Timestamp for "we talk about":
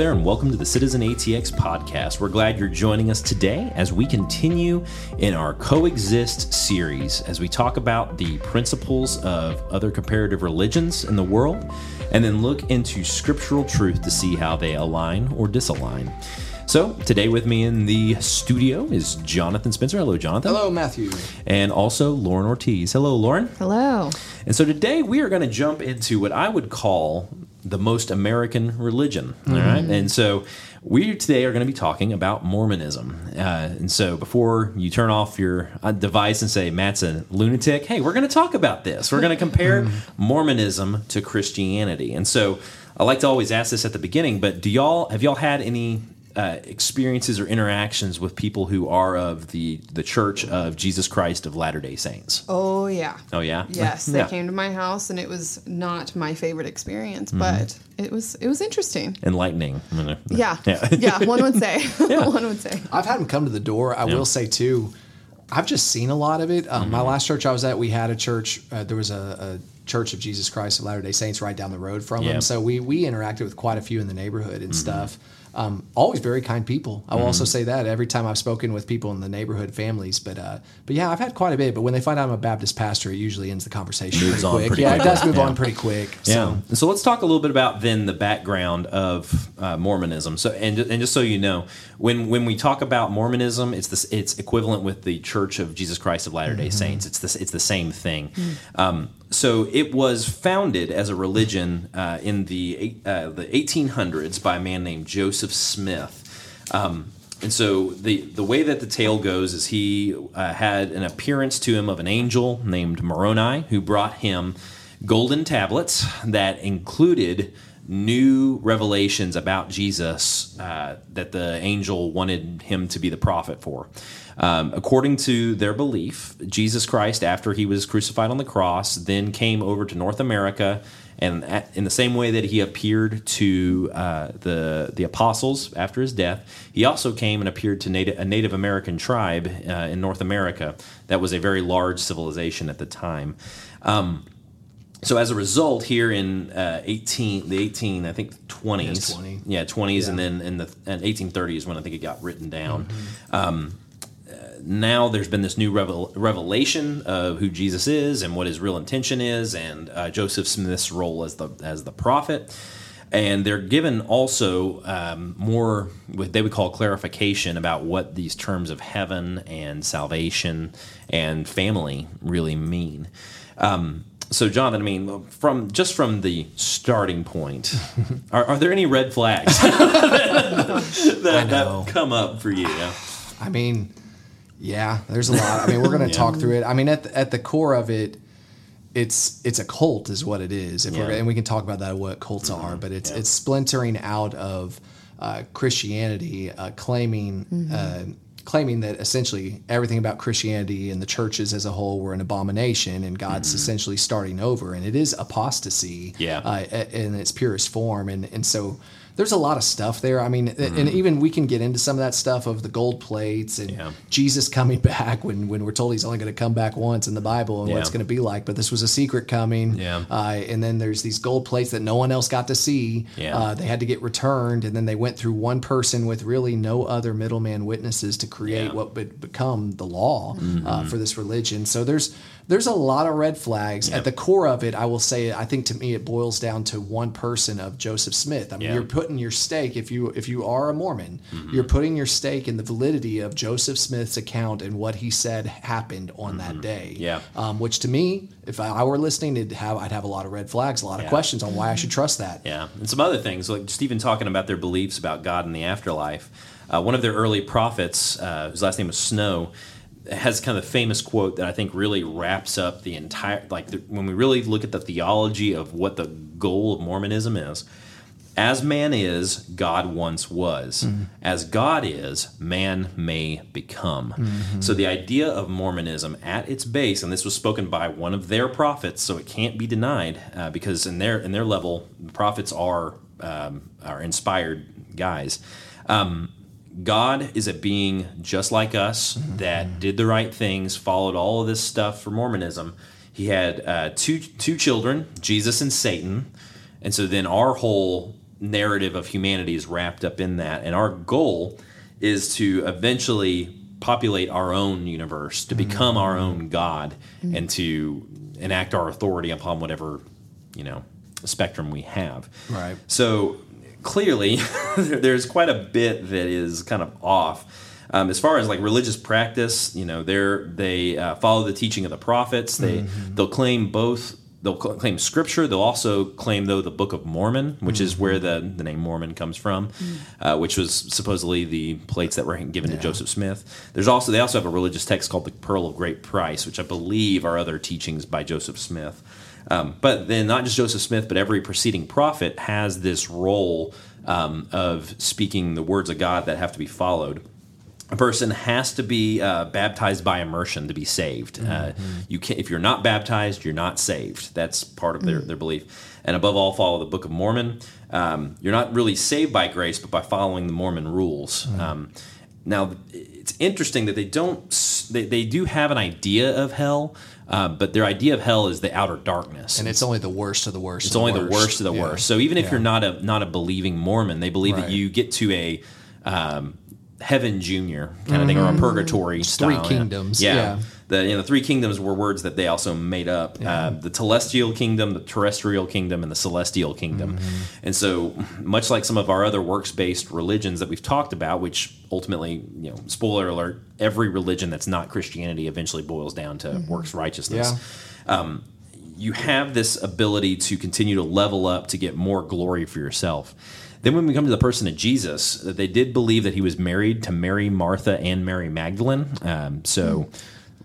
7.38-8.16, 92.44-93.10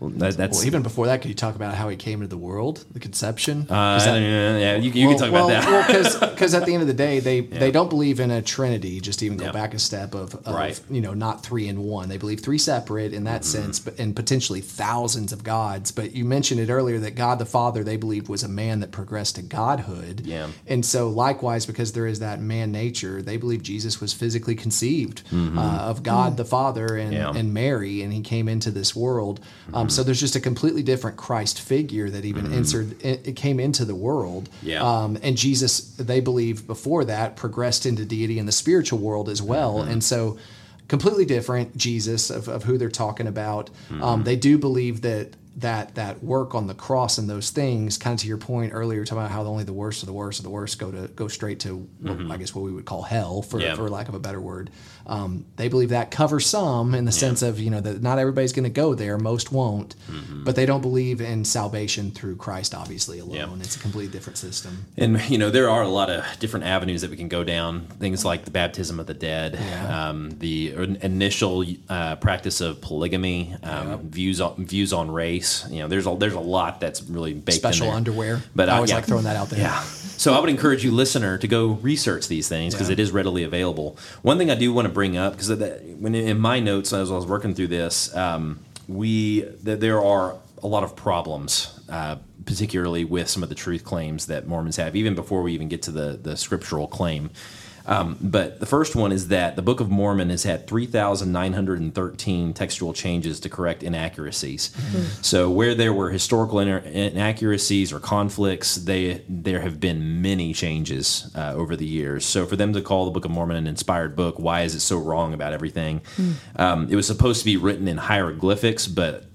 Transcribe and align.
that, 0.02 0.36
that's 0.38 0.58
Well, 0.58 0.68
even 0.68 0.84
before 0.84 1.06
that, 1.08 1.22
could 1.22 1.30
you 1.30 1.36
talk 1.36 1.56
about 1.56 1.74
how 1.76 1.88
he 1.90 1.96
came 1.96 2.20
into 2.22 2.28
the 2.28 2.38
world, 2.38 2.84
the 2.92 3.00
conception? 3.00 3.62
uh, 3.70 3.96
'Cause 3.98 4.06
that- 4.06 4.20
yeah, 4.22 4.76
you, 4.76 4.92
you 4.92 5.08
well, 5.08 5.18
can 5.18 5.20
talk 5.20 5.30
about 5.30 5.48
well, 5.48 5.62
that. 5.62 6.32
because 6.34 6.54
at 6.54 6.66
the 6.66 6.74
end 6.74 6.82
of 6.82 6.88
the 6.88 6.94
day, 6.94 7.20
they 7.20 7.40
they 7.42 7.72
don't 7.72 7.90
believe 7.90 8.20
in 8.20 8.30
a 8.32 8.42
trinity. 8.42 9.00
Just 9.00 9.20
to 9.20 9.26
even 9.26 9.38
go 9.38 9.46
Yeah. 9.46 9.52
back 9.52 9.74
a 9.74 9.80
step 9.80 10.14
of, 10.14 10.36
of 10.46 10.54
Right. 10.54 10.80
you 10.90 11.02
know 11.02 11.14
not 11.14 11.44
three 11.44 11.68
in 11.68 11.82
one. 11.84 12.10
They 12.10 12.18
believe 12.18 12.42
three 12.42 12.58
separate 12.58 13.14
in 13.14 13.24
that 13.24 13.42
Mm-hmm. 13.42 13.64
sense, 13.64 13.80
but 13.80 13.98
and 13.98 14.16
potentially 14.16 14.62
thousands 14.62 15.32
of 15.32 15.44
gods. 15.44 15.92
But 15.92 16.14
you 16.14 16.26
mentioned 16.26 16.60
it 16.60 16.70
earlier 16.70 17.00
that 17.00 17.16
God 17.16 17.40
the 17.40 17.46
Father 17.46 17.84
they 17.84 17.96
believed 17.98 18.28
was 18.28 18.44
a 18.44 18.50
man 18.50 18.82
that 18.82 18.92
progressed 18.92 19.36
to 19.36 19.42
godhood. 19.42 20.24
Yeah. 20.26 20.48
And 20.68 20.86
so 20.86 21.08
likewise, 21.10 21.66
because 21.66 21.94
there 21.94 22.08
is 22.08 22.20
that 22.20 22.42
man 22.42 22.72
nature, 22.72 23.22
they 23.22 23.38
believe 23.38 23.64
Jesus 23.64 24.02
was 24.02 24.14
physically 24.14 24.56
conceived 24.56 25.22
uh, 25.34 25.60
of 25.60 26.04
God 26.04 26.38
the 26.38 26.46
Father 26.46 26.86
and, 26.98 27.06
Mm-hmm. 27.14 27.14
Yeah. 27.36 27.40
and 27.40 27.54
Mary, 27.54 28.02
and 28.02 28.12
he 28.12 28.22
came 28.22 28.48
into 28.50 28.72
this 28.72 28.96
world. 28.96 29.40
Um, 29.74 29.85
so 29.90 30.04
there's 30.04 30.20
just 30.20 30.36
a 30.36 30.40
completely 30.40 30.84
different 30.84 31.18
Christ 31.18 31.62
figure 31.62 32.10
that 32.10 32.26
even 32.26 32.54
entered, 32.54 33.02
it, 33.04 33.28
it 33.28 33.36
came 33.36 33.60
into 33.60 33.86
the 33.86 33.96
world. 33.96 34.50
Yeah. 34.62 34.82
Um, 34.82 35.18
and 35.22 35.38
Jesus, 35.38 35.80
they 35.96 36.20
believe 36.20 36.68
before 36.68 37.06
that, 37.06 37.36
progressed 37.36 37.86
into 37.86 38.06
deity 38.06 38.40
in 38.40 38.46
the 38.46 38.52
spiritual 38.52 39.00
world 39.00 39.30
as 39.30 39.42
well. 39.42 39.82
And 39.82 40.04
so, 40.04 40.38
completely 40.88 41.26
different 41.26 41.76
Jesus 41.76 42.30
of, 42.30 42.48
of 42.48 42.64
who 42.64 42.78
they're 42.78 42.90
talking 42.90 43.28
about. 43.28 43.70
Um, 44.04 44.24
they 44.24 44.36
do 44.36 44.58
believe 44.58 45.02
that 45.02 45.34
that 45.58 45.96
that 45.96 46.22
work 46.24 46.54
on 46.54 46.68
the 46.68 46.74
cross 46.74 47.18
and 47.18 47.30
those 47.30 47.50
things, 47.50 47.98
kind 47.98 48.14
of 48.14 48.20
to 48.22 48.28
your 48.28 48.38
point 48.38 48.74
earlier, 48.74 49.06
talking 49.06 49.20
about 49.20 49.32
how 49.32 49.44
only 49.44 49.64
the 49.64 49.72
worst 49.74 50.04
of 50.04 50.08
the 50.08 50.14
worst 50.14 50.40
of 50.40 50.44
the 50.44 50.50
worst 50.50 50.78
go 50.80 50.92
to 50.92 51.08
go 51.10 51.28
straight 51.30 51.60
to, 51.62 51.88
what- 52.02 52.32
I 52.32 52.38
guess, 52.38 52.54
what 52.54 52.64
we 52.66 52.72
would 52.72 52.86
call 52.86 53.04
hell, 53.04 53.42
for 53.42 53.62
Yeah. 53.62 53.76
for 53.76 53.90
lack 53.90 54.10
of 54.10 54.16
a 54.16 54.20
better 54.20 54.42
word. 54.42 54.70
Um, 55.08 55.46
they 55.56 55.68
believe 55.70 55.90
that 55.90 56.10
covers 56.10 56.48
some 56.48 56.96
in 56.96 57.06
the 57.06 57.12
sense 57.12 57.42
of 57.44 57.60
you 57.60 57.70
know 57.70 57.80
that 57.80 58.02
not 58.02 58.18
everybody's 58.20 58.54
going 58.54 58.64
to 58.64 58.70
go 58.72 58.96
there, 58.96 59.18
most 59.18 59.52
won't, 59.52 59.96
but 60.44 60.56
they 60.56 60.66
don't 60.66 60.82
believe 60.82 61.22
in 61.22 61.46
salvation 61.46 62.12
through 62.12 62.36
Christ, 62.38 62.74
obviously 62.76 63.20
alone. 63.20 63.36
Yeah. 63.36 63.48
It's 63.62 63.76
a 63.76 63.80
completely 63.80 64.12
different 64.12 64.38
system. 64.38 64.86
And 64.98 65.22
you 65.30 65.38
know 65.38 65.50
there 65.52 65.70
are 65.70 65.84
a 65.84 65.88
lot 65.90 66.10
of 66.10 66.24
different 66.40 66.66
avenues 66.66 67.02
that 67.02 67.12
we 67.12 67.18
can 67.18 67.28
go 67.30 67.44
down. 67.44 67.82
Things 68.00 68.26
like 68.26 68.46
the 68.46 68.52
baptism 68.52 69.00
of 69.00 69.06
the 69.08 69.14
dead, 69.14 69.54
Yeah. 69.60 70.10
um, 70.10 70.32
the 70.40 70.74
initial 71.02 71.64
uh, 71.88 72.16
practice 72.18 72.60
of 72.60 72.82
polygamy, 72.82 73.56
um, 73.64 74.10
views 74.10 74.42
on 74.42 74.66
views 74.66 74.92
on 74.92 75.10
race. 75.12 75.45
You 75.70 75.80
know, 75.80 75.88
there's 75.88 76.08
a 76.08 76.16
there's 76.16 76.34
a 76.34 76.40
lot 76.40 76.80
that's 76.80 77.02
really 77.04 77.34
baked 77.34 77.58
Special 77.58 77.86
in 77.86 77.90
there. 77.90 77.98
underwear. 77.98 78.42
But 78.56 78.70
I 78.70 78.74
uh, 78.74 78.76
always 78.76 78.90
yeah. 78.92 78.98
like 78.98 79.06
throwing 79.06 79.24
that 79.26 79.36
out 79.36 79.50
there. 79.50 79.60
Yeah. 79.60 79.82
So 80.18 80.34
I 80.34 80.40
would 80.40 80.50
encourage 80.50 80.84
you, 80.84 80.92
listener, 80.92 81.38
to 81.38 81.48
go 81.48 81.74
research 81.82 82.28
these 82.28 82.48
things 82.48 82.74
because 82.74 82.90
Yeah. 82.90 82.94
it 82.94 83.00
is 83.00 83.12
readily 83.12 83.44
available. 83.44 83.98
One 84.22 84.38
thing 84.38 84.50
I 84.50 84.56
do 84.56 84.74
want 84.74 84.88
to 84.88 84.94
bring 84.94 85.18
up 85.18 85.34
because 85.38 85.50
when 86.00 86.16
in 86.16 86.40
my 86.40 86.60
notes 86.60 86.94
as 86.94 87.12
I 87.12 87.16
was 87.16 87.26
working 87.26 87.54
through 87.54 87.68
this, 87.68 88.16
um, 88.16 88.60
we 88.88 89.42
that 89.64 89.80
there 89.80 90.02
are 90.02 90.36
a 90.64 90.68
lot 90.68 90.84
of 90.84 90.96
problems, 90.96 91.80
uh, 91.90 92.16
particularly 92.46 93.04
with 93.06 93.30
some 93.30 93.44
of 93.44 93.50
the 93.50 93.56
truth 93.56 93.84
claims 93.84 94.28
that 94.28 94.48
Mormons 94.48 94.78
have, 94.78 94.96
even 94.96 95.16
before 95.16 95.42
we 95.44 95.54
even 95.54 95.68
get 95.68 95.82
to 95.84 95.92
the 95.92 96.20
the 96.22 96.36
scriptural 96.38 96.88
claim. 96.88 97.30
Um, 97.88 98.18
but 98.20 98.60
the 98.60 98.66
first 98.66 98.96
one 98.96 99.12
is 99.12 99.28
that 99.30 99.56
the 99.56 99.62
Book 99.62 99.80
of 99.80 99.90
Mormon 99.90 100.30
has 100.30 100.44
had 100.44 100.68
3,913 100.68 102.54
textual 102.54 102.94
changes 102.94 103.40
to 103.42 103.50
correct 103.50 103.84
inaccuracies. 103.84 104.72
So 105.22 105.50
where 105.50 105.76
there 105.76 105.94
were 105.94 106.10
historical 106.10 106.60
ina- 106.62 106.82
inaccuracies 106.84 107.94
or 107.94 108.00
conflicts, 108.00 108.76
they 108.76 109.24
there 109.30 109.62
have 109.62 109.80
been 109.80 110.22
many 110.22 110.54
changes 110.54 111.32
uh, 111.36 111.54
over 111.54 111.76
the 111.76 111.86
years. 111.86 112.26
So 112.26 112.46
for 112.46 112.56
them 112.56 112.74
to 112.74 112.82
call 112.82 113.06
the 113.06 113.12
Book 113.12 113.26
of 113.26 113.32
Mormon 113.32 113.58
an 113.58 113.68
inspired 113.68 114.16
book, 114.16 114.40
why 114.40 114.62
is 114.62 114.76
it 114.76 114.80
so 114.82 114.98
wrong 114.98 115.34
about 115.34 115.54
everything? 115.54 116.02
Um, 116.56 116.88
it 116.90 116.96
was 116.96 117.08
supposed 117.08 117.40
to 117.40 117.46
be 117.46 117.58
written 117.58 117.88
in 117.88 117.98
hieroglyphics, 117.98 118.88
but 118.88 119.26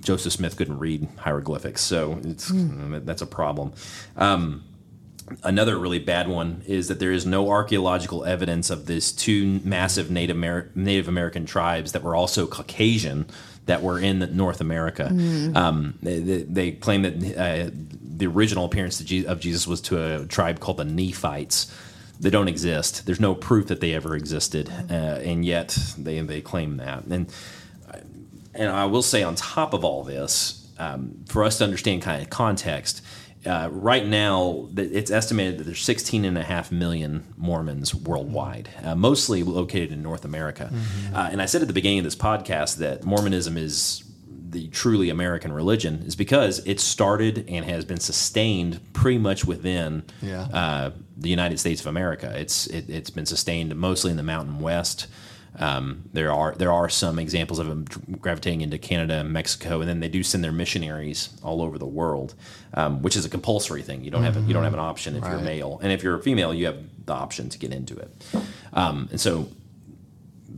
Joseph 0.00 0.32
Smith 0.32 0.56
couldn't 0.56 0.78
read 0.78 1.06
hieroglyphics, 1.18 1.82
so 1.82 2.18
it's 2.24 2.50
that's 3.04 3.20
a 3.20 3.26
problem. 3.26 3.72
Um, 4.16 4.64
Another 5.42 5.78
really 5.78 5.98
bad 5.98 6.28
one 6.28 6.62
is 6.66 6.88
that 6.88 6.98
there 6.98 7.12
is 7.12 7.24
no 7.26 7.48
archaeological 7.48 8.24
evidence 8.24 8.70
of 8.70 8.86
these 8.86 9.12
two 9.12 9.60
massive 9.64 10.10
Native, 10.10 10.36
Amer- 10.36 10.70
Native 10.74 11.08
American 11.08 11.46
tribes 11.46 11.92
that 11.92 12.02
were 12.02 12.14
also 12.16 12.46
Caucasian 12.46 13.26
that 13.66 13.82
were 13.82 13.98
in 14.00 14.18
North 14.36 14.60
America. 14.60 15.06
Um, 15.54 15.98
they, 16.02 16.18
they- 16.20 16.70
claim 16.72 17.02
that 17.02 17.14
uh, 17.36 17.70
the 18.00 18.26
original 18.26 18.64
appearance 18.64 19.00
of 19.00 19.26
of 19.26 19.40
Jesus 19.40 19.66
was 19.66 19.80
to 19.82 20.22
a 20.22 20.26
tribe 20.26 20.60
called 20.60 20.78
the 20.78 20.84
Nephites. 20.84 21.72
They 22.20 22.30
don't 22.30 22.48
exist. 22.48 23.06
There's 23.06 23.20
no 23.20 23.34
proof 23.34 23.68
that 23.68 23.80
they 23.80 23.94
ever 23.94 24.16
existed, 24.16 24.68
uh, 24.90 24.94
and 25.22 25.44
yet 25.44 25.78
they 25.96 26.20
they 26.20 26.40
claim 26.40 26.78
that. 26.78 27.04
And 27.04 27.32
and 28.54 28.70
I 28.70 28.86
will 28.86 29.02
say, 29.02 29.22
on 29.22 29.36
top 29.36 29.72
of 29.72 29.84
all 29.84 30.02
this, 30.02 30.66
um, 30.78 31.24
for 31.26 31.44
us 31.44 31.58
to 31.58 31.64
understand 31.64 32.02
kind 32.02 32.20
of 32.20 32.28
context, 32.28 33.02
uh, 33.46 33.68
right 33.70 34.06
now 34.06 34.68
it's 34.76 35.10
estimated 35.10 35.58
that 35.58 35.64
there's 35.64 35.82
16 35.82 36.24
and 36.24 36.36
a 36.38 36.42
half 36.42 36.72
million 36.72 37.32
Mormons 37.36 37.94
worldwide, 37.94 38.68
uh, 38.82 38.94
mostly 38.94 39.42
located 39.42 39.92
in 39.92 40.02
North 40.02 40.24
America. 40.24 40.72
Uh, 41.14 41.28
and 41.30 41.40
I 41.40 41.46
said 41.46 41.62
at 41.62 41.68
the 41.68 41.74
beginning 41.74 41.98
of 41.98 42.04
this 42.04 42.16
podcast 42.16 42.78
that 42.78 43.04
Mormonism 43.04 43.56
is 43.56 44.04
the 44.50 44.66
truly 44.68 45.10
American 45.10 45.52
religion 45.52 46.02
is 46.06 46.16
because 46.16 46.60
it 46.66 46.80
started 46.80 47.44
and 47.48 47.66
has 47.66 47.84
been 47.84 48.00
sustained 48.00 48.80
pretty 48.94 49.18
much 49.18 49.44
within 49.44 50.02
Yeah. 50.22 50.42
uh, 50.52 50.90
the 51.18 51.28
United 51.28 51.58
States 51.60 51.80
of 51.82 51.86
America. 51.86 52.32
It's 52.34 52.66
it, 52.68 52.88
it's 52.88 53.10
been 53.10 53.26
sustained 53.26 53.76
mostly 53.76 54.10
in 54.10 54.16
the 54.16 54.22
Mountain 54.22 54.58
West. 54.60 55.06
Um, 55.60 56.04
there 56.12 56.32
are 56.32 56.54
there 56.54 56.72
are 56.72 56.88
some 56.88 57.18
examples 57.18 57.58
of 57.58 57.66
them 57.66 57.84
gravitating 58.20 58.60
into 58.60 58.78
Canada 58.78 59.14
and 59.14 59.32
Mexico, 59.32 59.80
and 59.80 59.88
then 59.88 60.00
they 60.00 60.08
do 60.08 60.22
send 60.22 60.44
their 60.44 60.52
missionaries 60.52 61.30
all 61.42 61.62
over 61.62 61.78
the 61.78 61.86
world, 61.86 62.34
um, 62.74 63.02
which 63.02 63.16
is 63.16 63.24
a 63.24 63.28
compulsory 63.28 63.82
thing. 63.82 64.04
You 64.04 64.10
don't 64.10 64.22
have 64.22 64.36
a, 64.36 64.40
you 64.40 64.54
don't 64.54 64.64
have 64.64 64.74
an 64.74 64.80
option 64.80 65.16
if 65.16 65.24
you're 65.24 65.34
Right. 65.34 65.44
male, 65.44 65.80
and 65.82 65.92
if 65.92 66.02
you're 66.02 66.16
a 66.16 66.22
female, 66.22 66.54
you 66.54 66.66
have 66.66 66.78
the 67.06 67.12
option 67.12 67.48
to 67.48 67.58
get 67.58 67.72
into 67.72 67.96
it. 67.96 68.10
Um, 68.72 69.08
and 69.10 69.20
so 69.20 69.48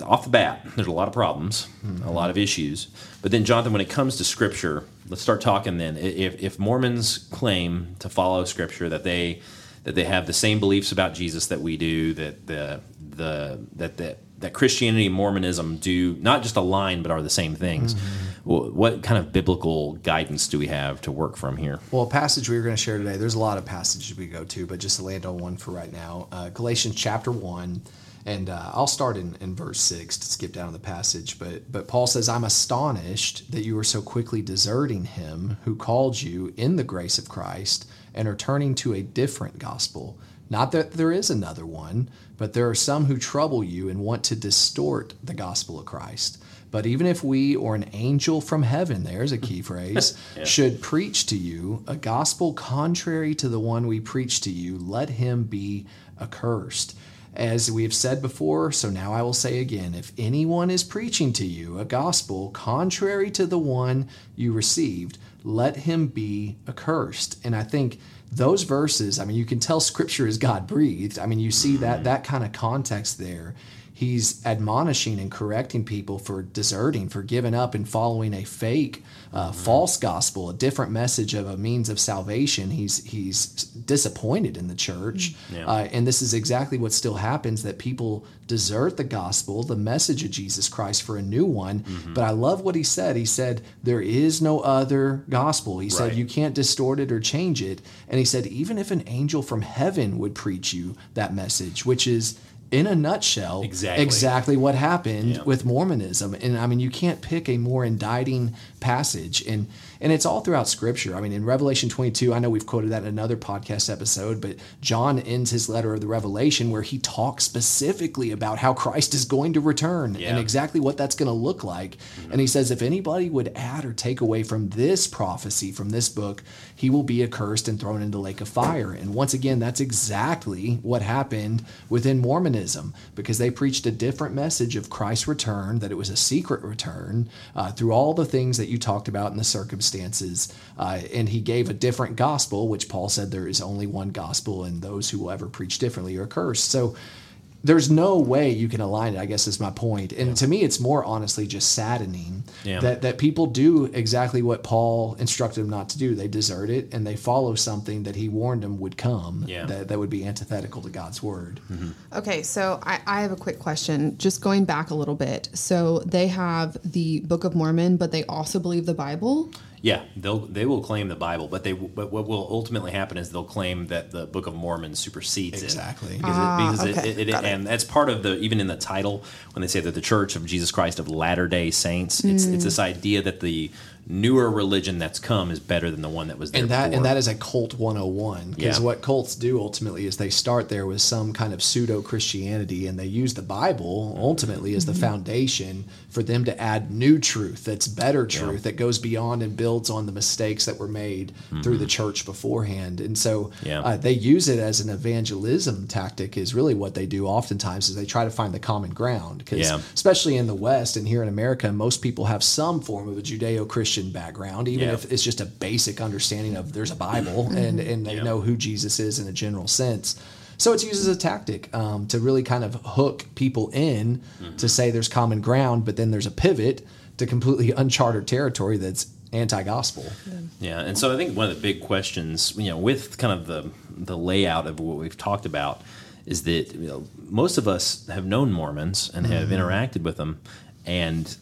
off 0.03 0.25
the 0.25 0.31
bat, 0.31 0.67
there's 0.77 0.89
a 0.89 0.93
lot 0.93 1.09
of 1.09 1.15
problems, 1.15 1.69
mm-hmm. 1.85 2.07
a 2.07 2.13
lot 2.13 2.31
of 2.31 2.39
issues. 2.39 2.89
But 3.23 3.31
then, 3.33 3.45
Jonathan, 3.45 3.73
when 3.73 3.83
it 3.83 3.91
comes 3.91 4.17
to 4.17 4.25
Scripture, 4.25 4.85
let's 5.09 5.23
start 5.23 5.41
talking. 5.41 5.79
Then, 5.79 5.97
if, 5.97 6.41
if 6.43 6.59
Mormons 6.59 7.19
claim 7.31 7.97
to 7.99 8.09
follow 8.09 8.45
Scripture, 8.45 8.89
that 8.89 9.05
they 9.05 9.41
that 9.85 9.95
they 9.95 10.05
have 10.05 10.27
the 10.27 10.33
same 10.35 10.61
beliefs 10.61 10.93
about 10.93 11.15
Jesus 11.15 11.47
that 11.47 11.61
we 11.61 11.77
do, 11.77 12.13
that 12.15 12.47
the 12.47 12.81
the 12.99 13.61
that 13.77 13.97
that 13.97 14.19
that 14.41 14.53
Christianity 14.53 15.07
and 15.07 15.15
Mormonism 15.15 15.77
do 15.77 16.17
not 16.21 16.43
just 16.43 16.57
align 16.57 17.03
but 17.03 17.11
are 17.11 17.23
the 17.23 17.31
same 17.31 17.55
things. 17.55 17.95
Mm-hmm. 17.95 18.27
what 18.45 19.03
kind 19.03 19.19
of 19.19 19.33
biblical 19.33 19.95
guidance 19.97 20.49
do 20.49 20.59
we 20.59 20.67
have 20.67 21.01
to 21.03 21.13
work 21.13 21.37
from 21.37 21.57
here? 21.57 21.79
Well, 21.91 22.03
a 22.03 22.11
passage 22.11 22.49
we 22.49 22.57
were 22.57 22.63
going 22.63 22.77
to 22.77 22.83
share 22.83 22.99
today. 22.99 23.17
There's 23.17 23.35
a 23.35 23.39
lot 23.39 23.59
of 23.59 23.65
passages 23.65 24.17
we 24.17 24.27
go 24.27 24.45
to, 24.45 24.67
but 24.67 24.81
just 24.81 24.97
to 24.97 25.05
land 25.05 25.27
on 25.27 25.39
one 25.39 25.57
for 25.57 25.73
right 25.73 25.93
now, 25.93 26.29
uh, 26.33 26.49
Galatians 26.51 26.95
chapter 26.95 27.31
one. 27.31 27.83
And 28.27 28.51
uh, 28.51 28.71
I'll 28.75 28.87
start 28.87 29.17
in, 29.17 29.37
in 29.41 29.55
verse 29.55 29.81
6 29.81 30.19
to 30.19 30.27
skip 30.27 30.53
down 30.53 30.73
the 30.73 30.79
passage. 30.79 31.39
But, 31.39 31.73
but 31.73 31.89
Paul 31.89 32.07
says, 32.07 32.29
I'm 32.29 32.45
astonished 32.45 33.51
that 33.53 33.65
you 33.65 33.79
are 33.79 33.85
so 33.85 34.03
quickly 34.03 34.43
deserting 34.43 35.05
him 35.05 35.57
who 35.65 35.75
called 35.75 36.21
you 36.21 36.53
in 36.57 36.77
the 36.77 36.85
grace 36.85 37.19
of 37.19 37.29
Christ 37.29 37.89
and 38.15 38.29
are 38.29 38.37
turning 38.37 38.75
to 38.77 38.93
a 38.93 39.03
different 39.03 39.59
gospel. 39.59 40.19
Not 40.51 40.73
that 40.73 40.93
there 40.93 41.13
is 41.13 41.31
another 41.31 41.65
one, 41.65 42.11
but 42.37 42.53
there 42.53 42.69
are 42.69 42.75
some 42.75 43.05
who 43.07 43.17
trouble 43.17 43.63
you 43.63 43.89
and 43.89 44.01
want 44.01 44.25
to 44.25 44.37
distort 44.37 45.15
the 45.23 45.35
gospel 45.35 45.79
of 45.79 45.87
Christ. 45.87 46.43
But 46.73 46.87
even 46.87 47.07
if 47.07 47.25
we 47.25 47.57
or 47.57 47.75
an 47.75 47.89
angel 47.93 48.41
from 48.41 48.65
heaven, 48.65 49.05
there's 49.05 49.33
a 49.33 49.39
key 49.39 49.63
phrase, 49.71 50.19
yeah. 50.37 50.45
should 50.45 50.83
preach 50.83 51.27
to 51.27 51.37
you 51.37 51.85
a 51.87 51.97
gospel 51.97 52.53
contrary 52.53 53.35
to 53.37 53.49
the 53.49 53.61
one 53.61 53.87
we 53.87 54.01
preach 54.01 54.41
to 54.43 54.51
you, 54.51 54.77
let 54.77 55.11
him 55.11 55.45
be 55.45 55.87
accursed. 56.21 56.97
As 57.35 57.71
we 57.71 57.85
have 57.85 57.95
said 57.95 58.21
before, 58.21 58.73
so 58.73 58.91
now 58.91 59.13
I 59.13 59.23
will 59.23 59.33
say 59.33 59.61
again 59.61 59.95
if 59.95 60.13
anyone 60.19 60.69
is 60.69 60.83
preaching 60.83 61.33
to 61.35 61.47
you 61.47 61.79
a 61.79 61.85
gospel 61.85 62.51
contrary 62.51 63.31
to 63.33 63.47
the 63.47 63.59
one 63.59 64.09
you 64.35 64.53
received, 64.53 65.17
let 65.45 65.77
him 65.77 66.09
be 66.09 66.57
accursed. 66.69 67.39
And 67.45 67.55
I 67.55 67.63
think 67.63 68.01
those 68.33 68.63
verses, 68.63 69.19
I 69.19 69.25
mean, 69.25 69.37
you 69.37 69.45
can 69.45 69.59
tell 69.59 69.81
scripture 69.81 70.27
is 70.27 70.39
God 70.39 70.67
breathed. 70.67 71.19
I 71.19 71.27
mean, 71.27 71.41
you 71.41 71.51
see 71.51 71.77
that 71.79 72.01
mm. 72.01 72.05
that 72.05 72.25
kind 72.25 72.45
of 72.45 72.53
context 72.53 73.19
there 73.19 73.55
he's 74.01 74.43
admonishing 74.47 75.21
and 75.21 75.31
correcting 75.31 75.85
people 75.85 76.19
for 76.19 76.41
deserting, 76.41 77.07
for 77.07 77.23
giving 77.23 77.55
up 77.55 77.75
and 77.75 77.87
following 77.87 78.33
a 78.33 78.45
fake, 78.45 79.05
uh, 79.31 79.51
mm-hmm. 79.51 79.61
false 79.61 79.99
gospel, 79.99 80.49
a 80.49 80.55
different 80.55 80.91
message 80.91 81.35
of 81.35 81.47
a 81.47 81.59
means 81.59 81.91
of 81.91 82.01
salvation. 82.01 82.71
He's 82.71 83.05
he's 83.05 83.45
disappointed 83.47 84.57
in 84.57 84.69
the 84.69 84.75
church, 84.75 85.35
mm. 85.51 85.59
yeah. 85.59 85.67
uh, 85.67 85.89
and 85.93 86.07
this 86.07 86.23
is 86.23 86.33
exactly 86.33 86.79
what 86.79 86.95
still 86.95 87.17
happens: 87.17 87.63
that 87.63 87.79
people 87.79 88.25
desert 88.47 88.97
the 88.97 89.05
gospel, 89.05 89.65
the 89.65 89.77
message 89.77 90.25
of 90.25 90.31
Jesus 90.31 90.67
Christ, 90.67 91.03
for 91.03 91.19
a 91.19 91.23
new 91.23 91.45
one. 91.45 91.81
Mm-hmm. 91.81 92.15
But 92.15 92.25
I 92.25 92.31
love 92.31 92.63
what 92.63 92.77
he 92.77 92.83
said. 92.83 93.17
He 93.17 93.27
said 93.27 93.61
there 93.83 94.01
is 94.01 94.41
no 94.41 94.61
other 94.61 95.25
gospel. 95.29 95.79
He 95.79 95.89
right. 95.89 95.93
said 95.93 96.15
you 96.15 96.25
can't 96.25 96.55
distort 96.55 97.01
it 97.01 97.13
or 97.13 97.21
change 97.21 97.61
it, 97.61 97.83
and 98.09 98.19
he 98.19 98.25
said 98.25 98.47
even 98.47 98.79
if 98.79 98.91
an 98.91 99.05
angel 99.07 99.43
from 99.43 99.61
heaven 99.61 100.19
would 100.19 100.35
preach 100.35 100.73
you 100.73 100.97
that 101.13 101.35
message, 101.35 101.85
which 101.85 102.07
is 102.07 102.41
in 102.71 102.87
a 102.87 102.95
nutshell, 102.95 103.63
exactly, 103.63 104.03
exactly 104.03 104.57
what 104.57 104.75
happened 104.75 105.37
yeah. 105.37 105.43
with 105.43 105.65
Mormonism. 105.65 106.35
And 106.35 106.57
I 106.57 106.67
mean, 106.67 106.81
you 106.81 106.91
can't 106.91 107.21
pick 107.21 107.49
a 107.49 107.59
more 107.59 107.85
indicting 107.85 108.55
passage. 108.79 109.45
And 109.47 109.69
and 110.01 110.13
it's 110.13 110.25
all 110.25 110.41
throughout 110.41 110.69
Scripture. 110.69 111.15
I 111.15 111.21
mean, 111.21 111.33
in 111.33 111.45
Revelation 111.45 111.89
22, 111.89 112.33
I 112.33 112.39
know 112.39 112.49
we've 112.49 112.67
quoted 112.67 112.91
that 112.91 113.03
in 113.03 113.09
another 113.09 113.37
podcast 113.37 113.93
episode, 113.93 114.41
but 114.41 114.57
John 114.81 115.19
ends 115.19 115.51
his 115.51 115.69
letter 115.69 115.93
of 115.93 116.01
the 116.01 116.07
Revelation 116.07 116.71
where 116.71 116.83
he 116.83 116.99
talks 116.99 117.45
specifically 117.45 118.31
about 118.31 118.59
how 118.59 118.73
Christ 118.73 119.13
is 119.13 119.27
going 119.27 119.53
to 119.53 119.61
return 119.61 120.15
yeah. 120.15 120.31
and 120.31 120.39
exactly 120.39 120.81
what 120.81 120.97
that's 120.97 121.15
going 121.15 121.27
to 121.27 121.33
look 121.33 121.63
like. 121.63 121.97
Mm-hmm. 121.97 122.33
And 122.33 122.41
he 122.41 122.47
says, 122.47 122.71
if 122.71 122.81
anybody 122.81 123.29
would 123.29 123.53
add 123.55 123.85
or 123.85 123.93
take 123.93 124.23
away 124.23 124.43
from 124.43 124.71
this 124.71 125.07
prophecy, 125.07 125.71
from 125.71 125.91
this 125.91 126.09
book, 126.09 126.43
he 126.75 126.89
will 126.89 127.03
be 127.03 127.23
accursed 127.23 127.69
and 127.69 127.79
thrown 127.79 128.01
into 128.01 128.17
the 128.17 128.23
lake 128.23 128.41
of 128.41 128.49
fire. 128.49 128.93
And 128.93 129.15
once 129.15 129.35
again, 129.35 129.59
that's 129.59 129.81
exactly 129.81 130.79
what 130.83 131.03
happened 131.03 131.65
within 131.91 132.21
Mormonism 132.21 132.95
because 133.15 133.37
they 133.37 133.51
preached 133.51 133.85
a 133.85 133.91
different 133.91 134.35
message 134.35 134.77
of 134.77 134.89
Christ's 134.89 135.29
return, 135.29 135.81
that 135.81 135.91
it 135.91 135.97
was 135.97 136.09
a 136.09 136.17
secret 136.17 136.63
return 136.63 137.29
uh, 137.55 137.71
through 137.73 137.93
all 137.93 138.15
the 138.15 138.25
things 138.25 138.57
that 138.57 138.69
you 138.69 138.79
talked 138.79 139.07
about 139.07 139.31
in 139.31 139.37
the 139.37 139.45
circumstances 139.45 139.90
circumstances. 139.91 140.55
Uh, 140.79 141.01
and 141.13 141.29
he 141.29 141.41
gave 141.41 141.69
a 141.69 141.75
different 141.75 142.17
gospel, 142.17 142.69
which 142.69 142.89
Paul 142.89 143.09
said 143.09 143.31
there 143.31 143.49
is 143.49 143.61
only 143.61 143.87
one 143.87 144.11
gospel, 144.11 144.65
and 144.65 144.83
those 144.83 145.11
who 145.11 145.19
will 145.19 145.31
ever 145.31 145.47
preach 145.47 145.79
differently 145.79 146.17
are 146.17 146.27
cursed. 146.27 146.71
So 146.71 146.95
there's 147.63 147.91
no 147.91 148.19
way 148.19 148.51
you 148.51 148.69
can 148.69 148.81
align 148.81 149.15
it 149.15 149.19
i 149.19 149.27
guess 149.27 149.47
is 149.47 149.61
my 149.61 149.71
point 149.71 150.13
and 150.13 150.29
yeah. 150.29 150.35
to 150.35 150.49
me 150.49 150.63
it's 150.63 150.81
more 150.81 151.05
honestly 151.05 151.47
just 151.47 151.73
saddening 151.73 152.43
yeah. 152.65 152.81
that, 152.81 153.03
that 153.03 153.19
people 153.19 153.47
do 153.47 153.87
exactly 153.87 154.43
what 154.43 154.63
paul 154.63 155.15
instructed 155.19 155.61
them 155.61 155.71
not 155.71 155.89
to 155.89 155.99
do 155.99 156.15
they 156.15 156.29
desert 156.29 156.71
it 156.71 156.93
and 156.93 157.07
they 157.07 157.17
follow 157.17 157.55
something 157.55 158.05
that 158.05 158.17
he 158.17 158.29
warned 158.29 158.63
them 158.63 158.79
would 158.79 158.97
come 158.97 159.45
yeah. 159.47 159.67
that, 159.67 159.89
that 159.89 159.99
would 159.99 160.11
be 160.11 160.25
antithetical 160.25 160.81
to 160.81 160.89
god's 160.89 161.23
word 161.23 161.61
mm-hmm. 161.71 161.91
okay 162.17 162.43
so 162.43 162.79
I, 162.83 163.01
I 163.07 163.21
have 163.23 163.33
a 163.33 163.37
quick 163.37 163.59
question 163.59 164.17
just 164.19 164.41
going 164.41 164.65
back 164.65 164.91
a 164.91 164.95
little 164.95 165.15
bit 165.15 165.51
so 165.53 166.01
they 166.01 166.29
have 166.29 166.79
the 166.83 167.21
book 167.21 167.45
of 167.45 167.55
mormon 167.55 167.97
but 167.97 168.13
they 168.13 168.25
also 168.25 168.59
believe 168.59 168.87
the 168.87 168.95
bible 168.95 169.51
yeah, 169.83 170.03
they'll 170.15 170.39
they 170.39 170.67
will 170.67 170.83
claim 170.83 171.09
the 171.09 171.17
Bible, 171.17 171.49
but 171.49 171.65
they 171.65 171.73
but 171.73 172.13
what 172.13 172.27
will 172.27 172.47
ultimately 172.51 172.93
happen 172.93 173.17
is 173.17 173.31
they'll 173.31 173.45
claim 173.45 173.87
that 173.87 174.11
the 174.11 174.27
Book 174.27 174.47
of 174.47 174.55
Mormon 174.55 174.95
supersedes 174.95 175.63
exactly. 175.63 176.17
it. 176.17 176.21
Exactly. 176.21 176.67
Because, 176.67 176.85
it, 176.85 176.87
because 176.87 176.99
okay. 176.99 177.23
it, 177.23 177.29
it, 177.31 177.35
and 177.35 177.67
that's 177.67 177.85
part 177.85 178.11
of 178.11 178.23
the 178.23 178.37
even 178.39 178.61
in 178.61 178.67
the 178.67 178.77
title 178.77 179.25
when 179.55 179.63
they 179.63 179.69
say 179.69 179.81
that 179.81 179.93
the 179.93 180.03
Church 180.03 180.37
of 180.37 180.45
Jesus 180.45 180.71
Christ 180.71 180.99
of 180.99 181.09
Latter 181.09 181.49
Day 181.49 181.71
Saints, 181.71 182.21
mm. 182.21 182.35
it's 182.35 182.45
it's 182.45 182.65
this 182.65 182.79
idea 182.79 183.23
that 183.23 183.41
the 183.41 183.71
newer 184.11 184.51
religion 184.51 184.99
that's 184.99 185.21
come 185.21 185.51
is 185.51 185.61
better 185.61 185.91
than 185.91 186.03
the 186.03 186.09
one 186.09 186.29
that 186.29 186.39
was 186.39 186.51
there. 186.51 186.63
And 186.63 186.71
that 186.71 186.87
before. 186.87 186.97
and 186.97 187.05
that 187.05 187.17
is 187.17 187.29
a 187.29 187.35
cult 187.37 187.75
101 187.75 188.53
because 188.53 188.79
yeah. 188.79 188.85
what 188.85 189.03
cults 189.03 189.37
do 189.37 189.61
ultimately 189.61 190.07
is 190.07 190.17
they 190.17 190.31
start 190.31 190.69
there 190.69 190.85
with 190.85 191.01
some 191.01 191.33
kind 191.33 191.53
of 191.53 191.63
pseudo 191.63 192.03
Christianity 192.03 192.87
and 192.89 192.99
they 192.99 193.07
use 193.07 193.35
the 193.35 193.43
Bible 193.43 194.17
ultimately 194.19 194.75
as 194.75 194.85
the 194.85 194.93
mm-hmm. 194.93 195.01
foundation 195.01 195.85
for 196.09 196.25
them 196.25 196.45
to 196.45 196.61
add 196.61 196.91
new 196.91 197.21
truth 197.21 197.65
that's 197.65 197.87
better 197.87 198.27
truth 198.27 198.55
yeah. 198.55 198.71
that 198.71 198.77
goes 198.77 198.99
beyond 198.99 199.43
and 199.43 199.57
builds 199.57 199.89
on 199.91 200.07
the 200.07 200.13
mistakes 200.13 200.67
that 200.67 200.79
were 200.79 200.89
made 200.89 201.33
mm-hmm. 201.33 201.63
through 201.63 201.79
the 201.79 201.87
church 201.87 202.25
beforehand. 202.25 203.01
And 203.01 203.17
so 203.17 203.53
yeah. 203.63 203.81
uh, 203.81 203.97
they 203.97 204.13
use 204.13 204.49
it 204.49 204.59
as 204.59 204.81
an 204.81 204.91
evangelism 204.91 205.87
tactic 205.87 206.37
is 206.37 206.53
really 206.53 206.75
what 206.75 206.95
they 206.95 207.07
do 207.07 207.27
oftentimes 207.27 207.89
is 207.89 207.95
they 207.95 208.07
try 208.07 208.25
to 208.25 208.31
find 208.31 208.53
the 208.53 208.59
common 208.59 208.91
ground 208.91 209.39
because 209.39 209.71
especially 209.95 210.37
in 210.37 210.49
the 210.49 210.55
West 210.55 210.97
and 210.97 211.07
here 211.07 211.23
in 211.23 211.29
America 211.29 211.71
most 211.71 212.03
people 212.03 212.25
have 212.25 212.43
some 212.43 212.81
form 212.81 213.09
of 213.09 213.17
a 213.17 213.23
Judeo-Christian 213.23 214.00
Christian 214.01 214.13
background, 214.13 214.69
even 214.69 214.89
yeah. 214.89 214.95
if 214.95 215.13
it's 215.13 215.23
just 215.23 215.41
a 215.41 215.47
basic 215.47 216.01
understanding 216.01 216.57
of 216.57 216.73
there's 216.73 216.91
a 216.91 216.97
Bible 216.97 217.49
and, 217.57 217.81
and 217.81 218.07
they 218.07 218.17
yeah. 218.17 218.23
know 218.23 218.41
who 218.41 218.57
Jesus 218.57 218.99
is 218.99 219.19
in 219.19 219.29
a 219.29 219.33
general 219.33 219.69
sense. 219.69 220.21
So 220.59 220.73
it's 220.73 220.85
used 220.85 221.01
as 221.01 221.09
a 221.09 221.17
tactic 221.17 221.75
um, 221.75 222.07
to 222.09 222.19
really 222.19 222.43
kind 222.43 222.65
of 222.65 222.75
hook 222.85 223.27
people 223.35 223.71
in 223.71 224.19
mm-hmm. 224.19 224.57
to 224.57 224.69
say 224.69 224.91
there's 224.91 225.09
common 225.09 225.41
ground, 225.41 225.85
but 225.85 225.97
then 225.97 226.11
there's 226.11 226.27
a 226.27 226.31
pivot 226.31 226.87
to 227.17 227.27
completely 227.27 227.73
uncharted 227.73 228.27
territory 228.27 228.77
that's 228.77 229.07
anti-gospel. 229.33 230.05
Yeah. 230.27 230.39
yeah, 230.61 230.81
and 230.81 230.99
so 230.99 231.13
I 231.13 231.17
think 231.17 231.37
one 231.37 231.49
of 231.49 231.55
the 231.55 231.63
big 231.63 231.81
questions, 231.81 232.55
you 232.57 232.69
know, 232.69 232.79
with 232.79 233.19
kind 233.19 233.33
of 233.39 233.47
the 233.47 233.71
the 233.89 234.17
layout 234.17 234.67
of 234.67 234.81
what 234.81 234.97
we've 234.97 235.17
talked 235.17 235.47
about, 235.47 235.83
is 236.27 236.45
that 236.45 236.75
you 236.75 236.89
know, 236.89 237.05
most 237.29 237.59
of 237.59 237.69
us 237.69 238.07
have 238.09 238.27
known 238.27 238.53
Mormons 238.53 239.11
and 239.15 239.27
have 239.27 239.49
mm-hmm. 239.49 239.55
interacted 239.55 240.03
with 240.03 240.17
them, 240.17 240.41
and 240.85 241.37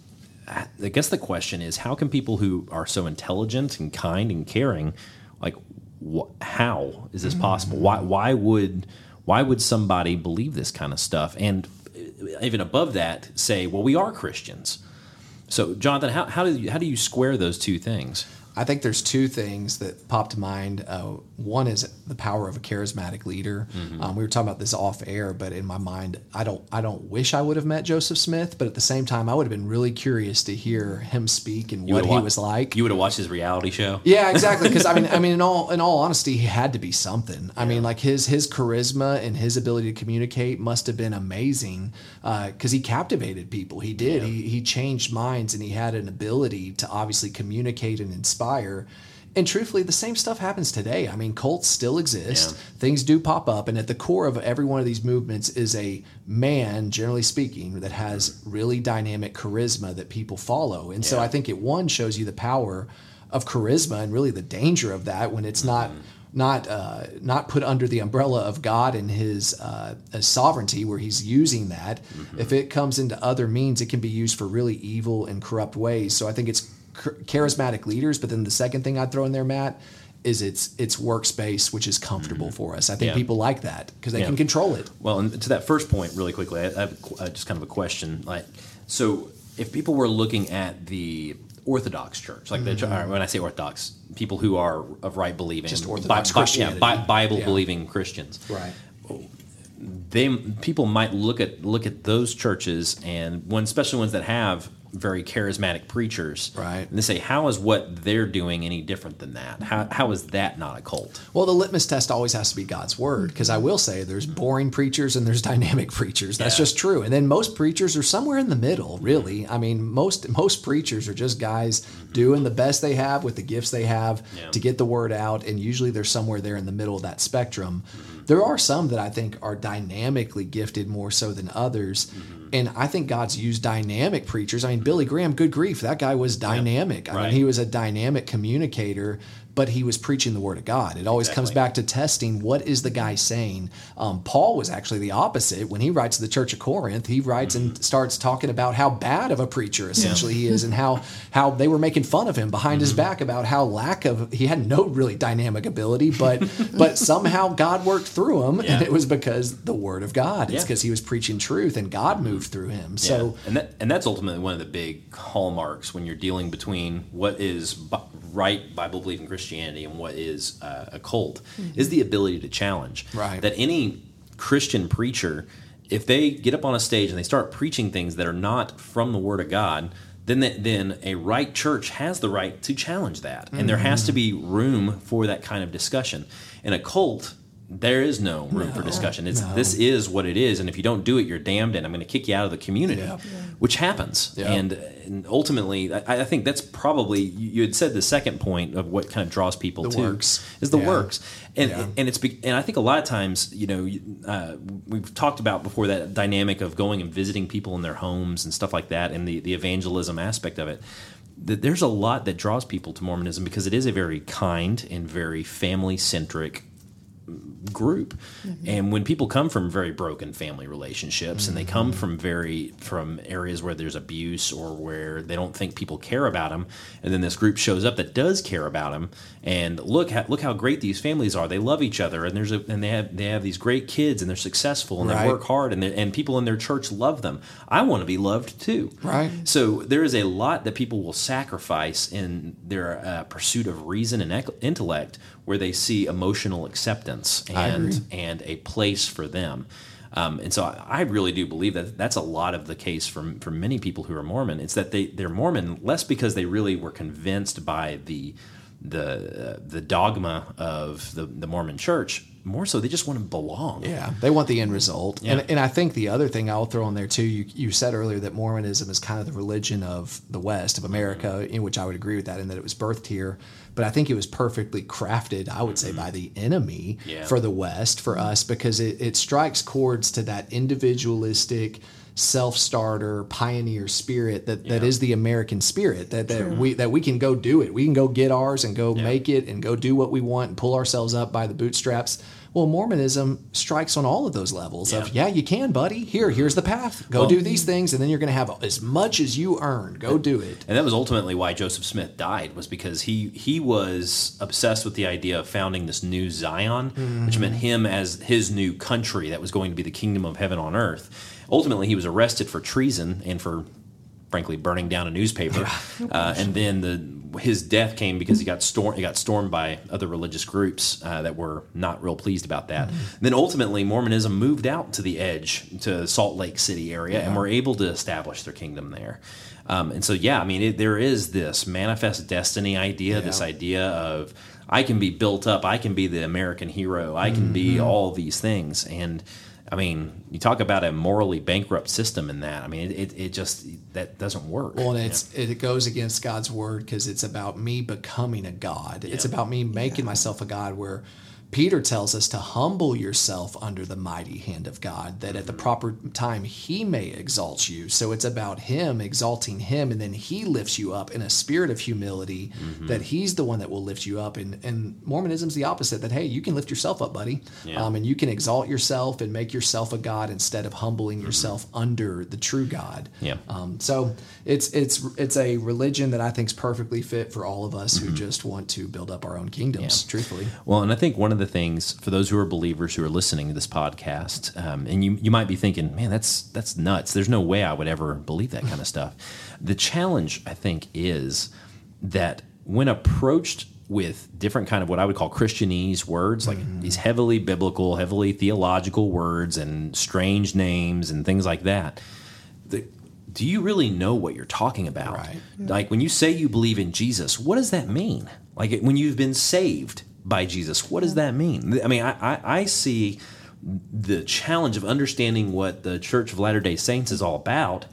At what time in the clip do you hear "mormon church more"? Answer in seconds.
261.46-262.64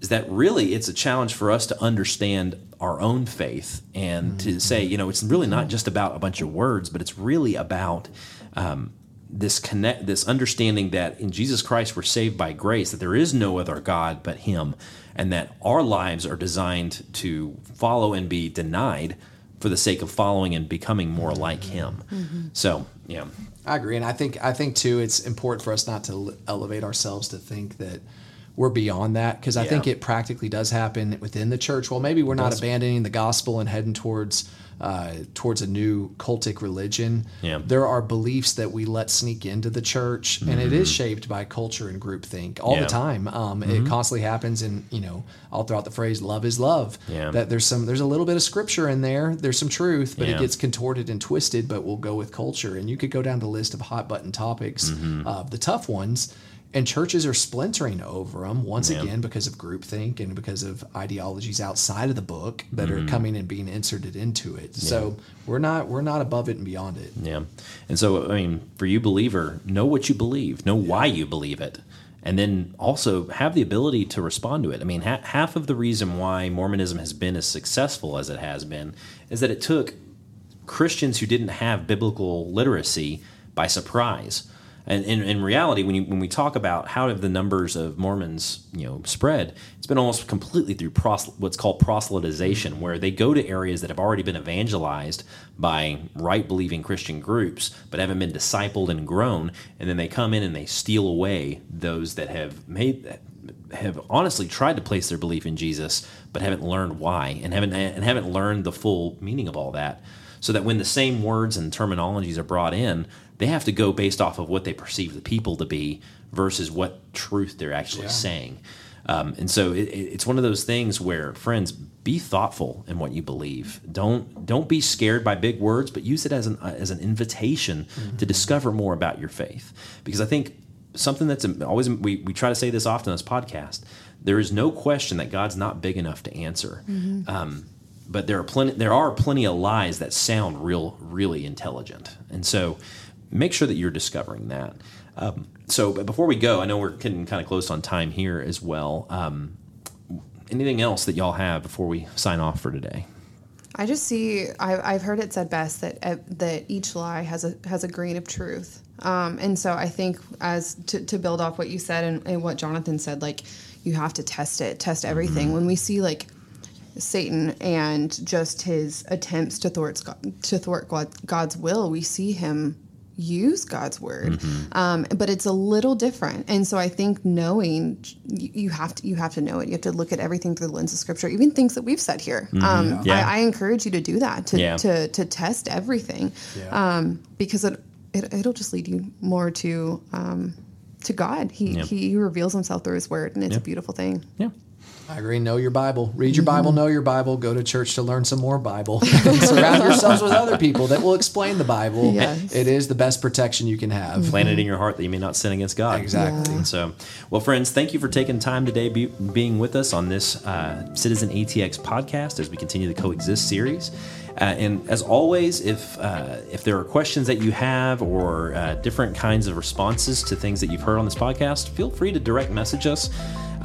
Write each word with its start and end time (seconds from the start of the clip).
is 0.00 0.08
that 0.08 0.30
really 0.30 0.72
it's 0.72 0.88
a 0.88 0.94
challenge 0.94 1.34
for 1.34 1.50
us 1.50 1.66
to 1.66 1.82
understand 1.82 2.58
our 2.80 2.98
own 2.98 3.26
faith 3.26 3.82
and 3.94 4.40
to 4.40 4.58
say, 4.60 4.82
you 4.82 4.96
know, 4.96 5.10
it's 5.10 5.22
really 5.22 5.46
not 5.46 5.68
just 5.68 5.86
about 5.86 6.16
a 6.16 6.18
bunch 6.18 6.40
of 6.40 6.50
words, 6.50 6.88
but 6.88 7.02
it's 7.02 7.18
really 7.18 7.54
about 7.54 8.08
um, 8.54 8.94
this 9.28 9.58
connect, 9.58 10.06
this 10.06 10.26
understanding 10.26 10.90
that 10.90 11.18
in 11.20 11.30
Jesus 11.30 11.62
Christ 11.62 11.96
we're 11.96 12.02
saved 12.02 12.36
by 12.38 12.52
grace, 12.52 12.90
that 12.90 13.00
there 13.00 13.14
is 13.14 13.34
no 13.34 13.58
other 13.58 13.80
God 13.80 14.22
but 14.22 14.38
Him, 14.38 14.74
and 15.14 15.32
that 15.32 15.54
our 15.62 15.82
lives 15.82 16.24
are 16.26 16.36
designed 16.36 17.04
to 17.14 17.56
follow 17.74 18.12
and 18.12 18.28
be 18.28 18.48
denied 18.48 19.16
for 19.60 19.68
the 19.68 19.76
sake 19.76 20.02
of 20.02 20.10
following 20.10 20.54
and 20.54 20.68
becoming 20.68 21.10
more 21.10 21.32
like 21.32 21.64
Him. 21.64 22.04
Mm-hmm. 22.12 22.48
So, 22.52 22.86
yeah, 23.06 23.24
I 23.64 23.76
agree, 23.76 23.96
and 23.96 24.04
I 24.04 24.12
think 24.12 24.42
I 24.44 24.52
think 24.52 24.76
too 24.76 25.00
it's 25.00 25.20
important 25.20 25.64
for 25.64 25.72
us 25.72 25.86
not 25.86 26.04
to 26.04 26.36
elevate 26.46 26.84
ourselves 26.84 27.28
to 27.28 27.38
think 27.38 27.78
that 27.78 28.00
we're 28.54 28.70
beyond 28.70 29.16
that 29.16 29.40
because 29.40 29.56
I 29.56 29.64
Yeah. 29.64 29.70
think 29.70 29.86
it 29.86 30.00
practically 30.00 30.48
does 30.48 30.70
happen 30.70 31.18
within 31.20 31.50
the 31.50 31.58
church. 31.58 31.90
Well, 31.90 32.00
maybe 32.00 32.22
we're 32.22 32.34
not 32.34 32.56
abandoning 32.56 33.02
the 33.02 33.10
gospel 33.10 33.60
and 33.60 33.68
heading 33.68 33.92
towards 33.92 34.48
uh, 34.80 35.12
towards 35.34 35.62
a 35.62 35.66
new 35.66 36.10
cultic 36.16 36.60
religion. 36.60 37.26
Yeah. 37.42 37.60
There 37.64 37.86
are 37.86 38.02
beliefs 38.02 38.52
that 38.54 38.72
we 38.72 38.84
let 38.84 39.10
sneak 39.10 39.46
into 39.46 39.70
the 39.70 39.80
church, 39.80 40.42
and 40.42 40.60
it 40.60 40.72
is 40.72 40.90
shaped 40.90 41.28
by 41.28 41.44
culture 41.44 41.88
and 41.88 42.00
groupthink 42.00 42.60
all 42.60 42.72
Mm-hmm. 42.72 42.82
Yeah. 42.82 42.86
the 42.86 42.92
time. 42.92 43.28
Um, 43.28 43.62
It 43.62 43.86
constantly 43.86 44.20
happens, 44.22 44.62
and 44.62 44.84
you 44.90 45.00
know, 45.00 45.24
all 45.50 45.64
throughout 45.64 45.84
the 45.84 45.90
phrase 45.90 46.20
"love 46.20 46.44
is 46.44 46.60
love." 46.60 46.98
Yeah. 47.08 47.30
That 47.30 47.48
there's 47.48 47.64
some 47.66 47.86
there's 47.86 48.00
a 48.00 48.06
little 48.06 48.26
bit 48.26 48.36
of 48.36 48.42
scripture 48.42 48.88
in 48.88 49.00
there. 49.00 49.34
There's 49.34 49.58
some 49.58 49.68
truth, 49.70 50.16
but 50.18 50.28
it 50.28 50.38
gets 50.38 50.56
contorted 50.56 51.08
and 51.10 51.20
twisted. 51.20 51.68
But 51.68 51.84
we'll 51.84 51.96
go 51.96 52.14
with 52.14 52.30
culture, 52.32 52.76
and 52.76 52.90
you 52.90 52.96
could 52.96 53.10
go 53.10 53.22
down 53.22 53.38
the 53.38 53.46
list 53.48 53.72
of 53.74 53.80
hot 53.80 54.08
button 54.08 54.30
topics, 54.32 54.90
Mm-hmm. 54.90 55.26
uh, 55.26 55.42
the 55.44 55.58
tough 55.58 55.88
ones. 55.88 56.34
And 56.74 56.86
churches 56.86 57.24
are 57.24 57.32
splintering 57.32 58.02
over 58.02 58.40
them 58.40 58.62
once 58.64 58.90
Yeah. 58.90 59.02
again 59.02 59.22
because 59.22 59.46
of 59.46 59.54
groupthink 59.54 60.20
and 60.20 60.34
because 60.34 60.62
of 60.62 60.84
ideologies 60.94 61.58
outside 61.60 62.10
of 62.10 62.16
the 62.16 62.22
book 62.22 62.64
that 62.72 62.88
Mm-hmm. 62.88 63.06
are 63.06 63.08
coming 63.08 63.34
and 63.36 63.48
being 63.48 63.66
inserted 63.68 64.14
into 64.14 64.56
it. 64.56 64.74
So 64.76 65.16
we're 65.46 65.58
not 65.60 65.88
we're 65.88 66.02
not 66.02 66.20
above 66.20 66.48
it 66.50 66.56
and 66.56 66.64
beyond 66.66 66.98
it. 66.98 67.12
Yeah. 67.22 67.42
And 67.88 67.98
so, 67.98 68.30
I 68.30 68.34
mean, 68.36 68.68
for 68.76 68.84
you, 68.84 69.00
believer, 69.00 69.60
know 69.64 69.86
what 69.86 70.08
you 70.10 70.14
believe, 70.14 70.66
know 70.66 70.74
why 70.74 71.06
you 71.06 71.24
believe 71.24 71.60
it, 71.62 71.78
and 72.22 72.38
then 72.38 72.74
also 72.78 73.28
have 73.28 73.54
the 73.54 73.62
ability 73.62 74.04
to 74.06 74.20
respond 74.20 74.64
to 74.64 74.70
it. 74.72 74.82
I 74.82 74.84
mean, 74.84 75.02
ha- 75.02 75.20
half 75.22 75.56
of 75.56 75.66
the 75.68 75.74
reason 75.74 76.18
why 76.18 76.50
Mormonism 76.50 76.98
has 76.98 77.14
been 77.14 77.36
as 77.36 77.46
successful 77.46 78.18
as 78.18 78.28
it 78.28 78.40
has 78.40 78.64
been 78.66 78.94
is 79.30 79.40
that 79.40 79.50
it 79.50 79.62
took 79.62 79.94
Christians 80.66 81.20
who 81.20 81.26
didn't 81.26 81.48
have 81.48 81.86
biblical 81.86 82.50
literacy 82.52 83.22
by 83.54 83.66
surprise. 83.66 84.48
And 84.86 85.04
in, 85.04 85.22
in 85.22 85.42
reality, 85.42 85.82
when, 85.82 85.96
you, 85.96 86.04
when 86.04 86.20
we 86.20 86.28
talk 86.28 86.54
about 86.54 86.88
how 86.88 87.08
have 87.08 87.20
the 87.20 87.28
numbers 87.28 87.74
of 87.74 87.98
Mormons, 87.98 88.66
you 88.72 88.86
know, 88.86 89.02
spread, 89.04 89.56
it's 89.78 89.86
been 89.86 89.98
almost 89.98 90.28
completely 90.28 90.74
through 90.74 90.90
pros, 90.90 91.26
what's 91.38 91.56
called 91.56 91.80
proselytization, 91.80 92.78
where 92.78 92.98
they 92.98 93.10
go 93.10 93.34
to 93.34 93.46
areas 93.48 93.80
that 93.80 93.90
have 93.90 93.98
already 93.98 94.22
been 94.22 94.36
evangelized 94.36 95.24
by 95.58 95.98
right-believing 96.14 96.82
Christian 96.82 97.18
groups, 97.18 97.74
but 97.90 97.98
haven't 97.98 98.20
been 98.20 98.32
discipled 98.32 98.88
and 98.88 99.06
grown, 99.06 99.50
and 99.80 99.88
then 99.88 99.96
they 99.96 100.08
come 100.08 100.32
in 100.32 100.44
and 100.44 100.54
they 100.54 100.66
steal 100.66 101.08
away 101.08 101.62
those 101.68 102.14
that 102.14 102.28
have 102.28 102.68
made 102.68 103.18
have 103.72 104.00
honestly 104.08 104.46
tried 104.46 104.76
to 104.76 104.82
place 104.82 105.08
their 105.08 105.18
belief 105.18 105.44
in 105.44 105.56
Jesus, 105.56 106.08
but 106.32 106.42
haven't 106.42 106.62
learned 106.62 107.00
why, 107.00 107.40
and 107.42 107.52
haven't 107.52 107.72
and 107.72 108.04
haven't 108.04 108.30
learned 108.30 108.64
the 108.64 108.72
full 108.72 109.16
meaning 109.20 109.48
of 109.48 109.56
all 109.56 109.72
that. 109.72 110.00
So 110.38 110.52
that 110.52 110.64
when 110.64 110.78
the 110.78 110.84
same 110.84 111.22
words 111.22 111.56
and 111.56 111.72
terminologies 111.72 112.38
are 112.38 112.44
brought 112.44 112.74
in, 112.74 113.06
they 113.38 113.46
have 113.46 113.64
to 113.64 113.72
go 113.72 113.92
based 113.92 114.20
off 114.20 114.38
of 114.38 114.48
what 114.48 114.64
they 114.64 114.72
perceive 114.72 115.14
the 115.14 115.20
people 115.20 115.56
to 115.56 115.64
be 115.66 116.00
versus 116.32 116.70
what 116.70 117.12
truth 117.12 117.58
they're 117.58 117.72
actually 117.72 118.04
Yeah. 118.04 118.08
saying. 118.08 118.58
Um, 119.08 119.34
and 119.38 119.48
so 119.50 119.72
it, 119.72 119.88
it- 119.88 120.12
it's 120.14 120.26
one 120.26 120.36
of 120.36 120.42
those 120.42 120.64
things 120.64 121.00
where, 121.00 121.32
friends, 121.34 121.70
be 121.70 122.18
thoughtful 122.18 122.84
in 122.88 122.98
what 122.98 123.12
you 123.12 123.22
believe. 123.22 123.80
Don't 123.90 124.46
don't 124.46 124.68
be 124.68 124.80
scared 124.80 125.22
by 125.24 125.34
big 125.34 125.60
words, 125.60 125.90
but 125.90 126.02
use 126.02 126.24
it 126.26 126.32
as 126.32 126.46
an 126.46 126.58
as 126.62 126.90
an 126.90 126.98
invitation 127.00 127.86
to 128.18 128.26
discover 128.26 128.70
more 128.72 128.94
about 128.94 129.18
your 129.20 129.28
faith. 129.28 129.72
Because 130.04 130.20
I 130.20 130.24
think 130.24 130.56
something 130.94 131.26
that's 131.28 131.44
always 131.62 131.88
we, 131.90 132.16
we 132.16 132.32
try 132.32 132.48
to 132.48 132.54
say 132.54 132.70
this 132.70 132.86
often 132.86 133.10
on 133.10 133.14
this 133.14 133.22
podcast. 133.22 133.82
There 134.22 134.38
is 134.40 134.50
no 134.52 134.70
question 134.72 135.18
that 135.18 135.30
God's 135.30 135.56
not 135.56 135.80
big 135.82 135.96
enough 135.96 136.22
to 136.24 136.34
answer. 136.36 136.82
Um, 137.28 137.66
but 138.08 138.26
there 138.28 138.38
are 138.38 138.44
plenty 138.44 138.72
there 138.72 138.92
are 138.92 139.10
plenty 139.10 139.44
of 139.46 139.56
lies 139.56 139.98
that 139.98 140.12
sound 140.12 140.64
real 140.64 140.96
really 141.00 141.44
intelligent 141.44 142.16
and 142.30 142.46
so 142.46 142.78
make 143.30 143.52
sure 143.52 143.66
that 143.66 143.74
you're 143.74 143.90
discovering 143.90 144.48
that 144.48 144.74
um, 145.16 145.46
so 145.66 145.92
but 145.92 146.06
before 146.06 146.26
we 146.26 146.36
go 146.36 146.60
i 146.60 146.64
know 146.64 146.78
we're 146.78 146.90
getting 146.90 147.26
kind 147.26 147.40
of 147.40 147.48
close 147.48 147.70
on 147.70 147.82
time 147.82 148.10
here 148.10 148.40
as 148.40 148.60
well 148.62 149.06
um, 149.10 149.56
anything 150.50 150.80
else 150.80 151.04
that 151.04 151.14
y'all 151.14 151.32
have 151.32 151.62
before 151.62 151.86
we 151.86 152.06
sign 152.16 152.40
off 152.40 152.60
for 152.60 152.70
today 152.70 153.06
I 153.78 153.84
just 153.84 154.04
see. 154.04 154.48
I've, 154.58 154.80
I've 154.82 155.02
heard 155.02 155.20
it 155.20 155.34
said 155.34 155.50
best 155.50 155.82
that 155.82 155.98
uh, 156.02 156.16
that 156.28 156.64
each 156.68 156.96
lie 156.96 157.20
has 157.20 157.44
a 157.44 157.54
has 157.68 157.84
a 157.84 157.88
grain 157.88 158.16
of 158.16 158.26
truth, 158.26 158.82
um, 159.00 159.38
and 159.38 159.58
so 159.58 159.74
I 159.74 159.86
think 159.86 160.18
as 160.40 160.74
to, 160.86 161.04
to 161.04 161.18
build 161.18 161.42
off 161.42 161.58
what 161.58 161.68
you 161.68 161.78
said 161.78 162.04
and, 162.04 162.26
and 162.26 162.42
what 162.42 162.56
Jonathan 162.56 162.98
said, 162.98 163.20
like 163.20 163.42
you 163.84 163.92
have 163.92 164.14
to 164.14 164.22
test 164.22 164.62
it, 164.62 164.80
test 164.80 165.04
everything. 165.04 165.52
When 165.52 165.66
we 165.66 165.76
see 165.76 166.00
like 166.00 166.26
Satan 166.96 167.50
and 167.60 168.26
just 168.26 168.62
his 168.62 169.04
attempts 169.08 169.58
to 169.60 169.70
thwart 169.70 170.02
to 170.42 170.58
thwart 170.58 170.88
God, 170.88 171.08
God's 171.26 171.58
will, 171.58 171.90
we 171.90 172.00
see 172.00 172.32
him 172.32 172.82
use 173.16 173.64
God's 173.64 173.98
word, 174.00 174.38
um, 174.72 175.06
but 175.16 175.30
it's 175.30 175.46
a 175.46 175.52
little 175.52 175.94
different. 175.94 176.44
And 176.48 176.66
so 176.66 176.76
I 176.76 176.88
think 176.88 177.24
knowing 177.24 178.04
you 178.26 178.50
you 178.54 178.70
have 178.70 178.94
to 178.96 179.06
you 179.06 179.14
have 179.16 179.32
to 179.34 179.40
know 179.40 179.58
it. 179.60 179.68
You 179.68 179.72
have 179.72 179.80
to 179.82 179.92
look 179.92 180.12
at 180.12 180.18
everything 180.20 180.54
through 180.54 180.66
the 180.68 180.72
lens 180.74 180.92
of 180.92 180.98
Scripture, 180.98 181.28
even 181.28 181.50
things 181.50 181.74
that 181.76 181.82
we've 181.82 182.00
said 182.00 182.20
here. 182.20 182.48
Um, 182.62 183.00
Yeah. 183.04 183.26
I, 183.26 183.36
I 183.36 183.38
encourage 183.38 183.84
you 183.86 183.90
to 183.92 184.00
do 184.00 184.18
that 184.18 184.46
to 184.48 184.60
Yeah. 184.60 184.76
to, 184.76 185.08
to 185.08 185.24
test 185.24 185.68
everything, 185.68 186.32
Yeah. 186.58 186.96
um, 186.98 187.20
because 187.38 187.64
it, 187.64 187.82
it 188.12 188.32
it'll 188.34 188.52
just 188.52 188.72
lead 188.72 188.86
you 188.88 189.10
more 189.20 189.50
to 189.50 190.02
um, 190.12 190.54
to 191.04 191.12
God. 191.12 191.50
He 191.52 191.72
Yeah. 191.76 191.84
he 191.84 192.16
reveals 192.16 192.52
himself 192.52 192.84
through 192.84 192.94
His 192.96 193.08
word, 193.08 193.34
and 193.34 193.44
it's 193.44 193.52
Yeah. 193.54 193.58
a 193.60 193.62
beautiful 193.64 193.94
thing. 193.94 194.24
yeah 194.38 194.50
I 195.08 195.18
agree. 195.18 195.38
Know 195.38 195.56
your 195.56 195.70
Bible. 195.70 196.12
Read 196.16 196.36
your 196.36 196.44
Bible. 196.44 196.72
Know 196.72 196.86
your 196.86 197.02
Bible. 197.02 197.36
Go 197.36 197.54
to 197.54 197.62
church 197.62 197.94
to 197.94 198.02
learn 198.02 198.24
some 198.24 198.40
more 198.40 198.58
Bible. 198.58 199.00
surround 199.00 199.82
yourselves 199.82 200.20
with 200.20 200.32
other 200.32 200.58
people 200.58 200.88
that 200.88 201.02
will 201.02 201.14
explain 201.14 201.58
the 201.58 201.64
Bible. 201.64 202.12
Yes. 202.12 202.54
It 202.54 202.66
is 202.66 202.88
the 202.88 202.94
best 202.94 203.22
protection 203.22 203.66
you 203.66 203.78
can 203.78 203.90
have. 203.90 204.24
Plant 204.24 204.48
it 204.48 204.58
in 204.58 204.66
your 204.66 204.78
heart 204.78 204.96
that 204.96 205.02
you 205.02 205.10
may 205.10 205.18
not 205.18 205.36
sin 205.36 205.52
against 205.52 205.76
God. 205.76 206.00
Exactly. 206.00 206.54
Yeah. 206.54 206.62
So, 206.62 206.92
well, 207.30 207.40
friends, 207.40 207.70
thank 207.70 207.94
you 207.94 208.00
for 208.00 208.08
taking 208.08 208.38
time 208.38 208.66
today, 208.66 208.88
be, 208.88 209.06
being 209.06 209.58
with 209.58 209.76
us 209.76 209.92
on 209.92 210.08
this 210.08 210.44
uh, 210.44 210.92
Citizen 210.94 211.28
ATX 211.28 211.78
podcast 211.78 212.40
as 212.40 212.50
we 212.50 212.56
continue 212.56 212.88
the 212.88 213.00
Coexist 213.00 213.48
series. 213.48 213.92
Uh, 214.38 214.44
and 214.44 214.90
as 214.90 215.00
always, 215.00 215.62
if 215.62 215.98
uh, 215.98 216.36
if 216.50 216.62
there 216.62 216.78
are 216.78 216.84
questions 216.84 217.26
that 217.26 217.40
you 217.40 217.52
have 217.52 218.02
or 218.02 218.54
uh, 218.54 218.74
different 218.76 219.16
kinds 219.16 219.46
of 219.46 219.56
responses 219.56 220.22
to 220.24 220.36
things 220.36 220.60
that 220.60 220.70
you've 220.70 220.82
heard 220.82 220.98
on 220.98 221.06
this 221.06 221.14
podcast, 221.14 221.70
feel 221.70 221.90
free 221.90 222.12
to 222.12 222.20
direct 222.20 222.50
message 222.50 222.86
us. 222.86 223.08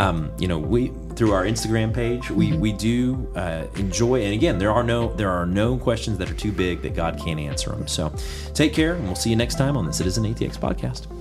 Um, 0.02 0.32
you 0.40 0.48
know, 0.48 0.58
we 0.58 0.92
through 1.16 1.34
our 1.34 1.46
Instagram 1.46 1.94
page, 1.94 2.32
we 2.32 2.54
we 2.54 2.74
do 2.74 3.32
uh, 3.36 3.68
enjoy. 3.76 4.24
And 4.24 4.34
again, 4.34 4.58
there 4.58 4.72
are 4.72 4.84
no 4.84 5.14
there 5.14 5.30
are 5.30 5.46
no 5.46 5.78
questions 5.78 6.18
that 6.18 6.30
are 6.30 6.34
too 6.34 6.52
big 6.52 6.82
that 6.82 6.96
God 6.96 7.20
can't 7.24 7.40
answer 7.40 7.70
them. 7.70 7.88
So, 7.88 8.12
take 8.56 8.74
care, 8.74 8.96
and 8.96 9.04
we'll 9.06 9.16
see 9.16 9.30
you 9.30 9.36
next 9.36 9.60
time 9.60 9.78
on 9.78 9.86
the 9.86 9.94
Citizen 9.94 10.24
ATX 10.24 10.58
podcast. 10.58 11.21